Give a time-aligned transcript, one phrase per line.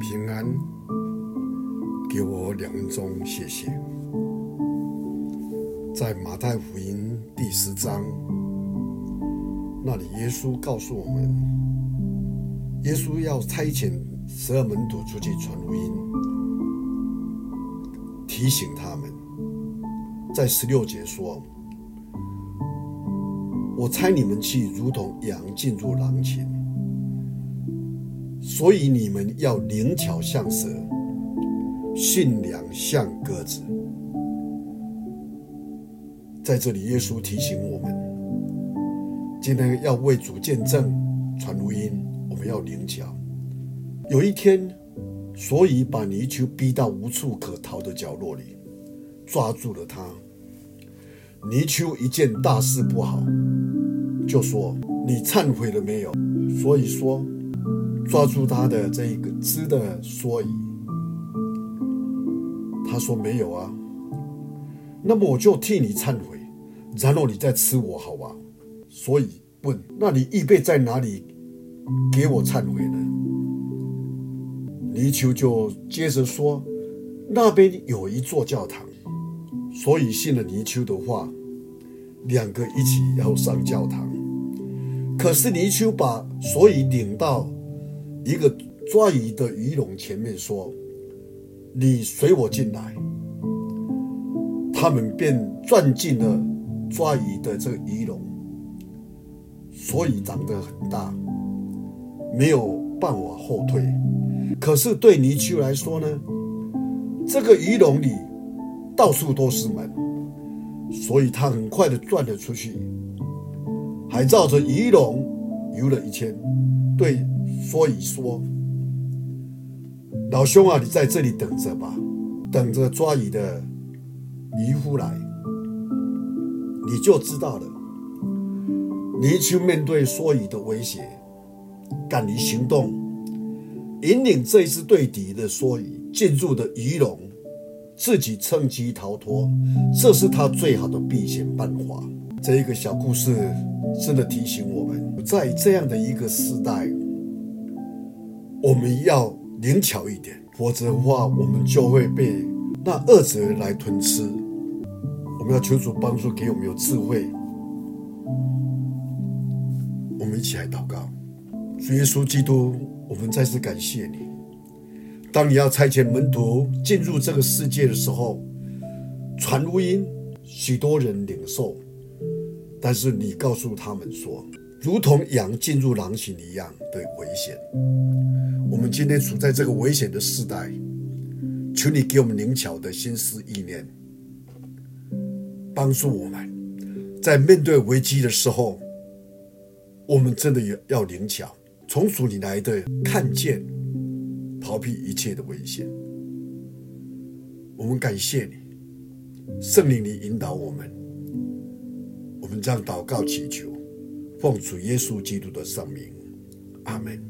[0.00, 0.46] 平安，
[2.08, 3.66] 给我两分钟，谢谢。
[5.94, 8.02] 在马太福音第十章，
[9.84, 11.30] 那里耶稣告诉我们，
[12.84, 13.92] 耶稣要差遣
[14.26, 15.92] 十二门徒出去传福音，
[18.26, 19.12] 提醒他们，
[20.34, 21.42] 在十六节说。
[23.76, 26.46] 我差你们去，如同羊进入狼群，
[28.40, 30.68] 所以你们要灵巧像蛇，
[31.94, 33.62] 驯良像鸽子。
[36.42, 37.94] 在这里，耶稣提醒我们，
[39.40, 40.90] 今天要为主见证、
[41.38, 43.14] 传福音，我们要灵巧。
[44.08, 44.68] 有一天，
[45.36, 48.56] 所以把泥鳅逼到无处可逃的角落里，
[49.26, 50.04] 抓住了他。
[51.50, 53.22] 泥鳅一见大事不好。
[54.26, 54.76] 就说
[55.06, 56.12] 你忏悔了没有？
[56.60, 57.24] 所以说，
[58.10, 60.46] 抓住他的这一个枝的所以，
[62.90, 63.72] 他说没有啊。
[65.00, 66.36] 那么我就替你忏悔，
[67.00, 68.34] 然后你再吃我，好吧？
[68.88, 69.28] 所以
[69.62, 71.24] 问，那你预备在哪里
[72.12, 72.98] 给我忏悔呢？
[74.92, 76.64] 泥鳅就接着说，
[77.28, 78.84] 那边有一座教堂，
[79.72, 81.28] 所以信了泥鳅的话，
[82.24, 84.10] 两个一起要上教堂。
[85.16, 87.48] 可是泥鳅把所以领到
[88.24, 88.54] 一个
[88.90, 90.72] 抓鱼的鱼笼前面，说
[91.72, 92.94] ：“你随我进来。”
[94.72, 96.42] 他们便钻进了
[96.90, 98.20] 抓鱼的这个鱼笼，
[99.70, 101.14] 所以长得很大，
[102.36, 103.82] 没有办法后退。
[104.58, 106.06] 可是对泥鳅来说呢，
[107.26, 108.12] 这个鱼笼里
[108.96, 109.92] 到处都是门，
[110.90, 112.76] 所以他很快的钻了出去。
[114.08, 115.24] 还绕着鱼笼
[115.78, 116.34] 游了一圈，
[116.96, 117.24] 对
[117.60, 118.42] 所以说
[120.32, 121.94] ：“老兄啊，你在这里等着吧，
[122.50, 123.62] 等着抓鱼的
[124.58, 125.14] 渔夫来，
[126.86, 127.66] 你就知道了。”
[129.20, 131.06] 泥鳅面对所以的威胁，
[132.08, 132.92] 敢于行动，
[134.02, 137.18] 引领这一只对敌的所以进入的鱼笼，
[137.94, 139.48] 自己趁机逃脱，
[140.00, 142.02] 这是他最好的避险办法。
[142.42, 143.36] 这一个小故事。
[144.06, 146.86] 真的提醒我们，在这样的一个时代，
[148.62, 152.44] 我们要灵巧一点，否则的话，我们就会被
[152.84, 154.22] 那恶者来吞吃。
[155.38, 157.26] 我们要求主帮助，给我们有智慧。
[160.18, 161.08] 我们一起来祷告，
[161.78, 162.74] 主耶稣基督，
[163.08, 164.28] 我们再次感谢你。
[165.32, 168.42] 当你要差遣门徒进入这个世界的时候，
[169.38, 170.04] 传福音，
[170.42, 171.74] 许多人领受。
[172.78, 174.44] 但是你告诉他们说，
[174.82, 177.54] 如同羊进入狼群一样的危险。
[178.70, 180.72] 我们今天处在这个危险的时代，
[181.74, 183.86] 求你给我们灵巧的心思意念，
[185.74, 186.50] 帮助我们，
[187.20, 188.80] 在面对危机的时候，
[190.08, 191.54] 我们真的要灵巧，
[191.86, 193.62] 从主你来的看见，
[194.62, 195.86] 逃避一切的危险。
[197.76, 200.90] 我们感谢你，圣灵你引导我们。
[202.40, 203.69] 我们这样祷告祈求，
[204.40, 206.14] 奉主耶稣基督的圣名，
[206.84, 207.29] 阿门。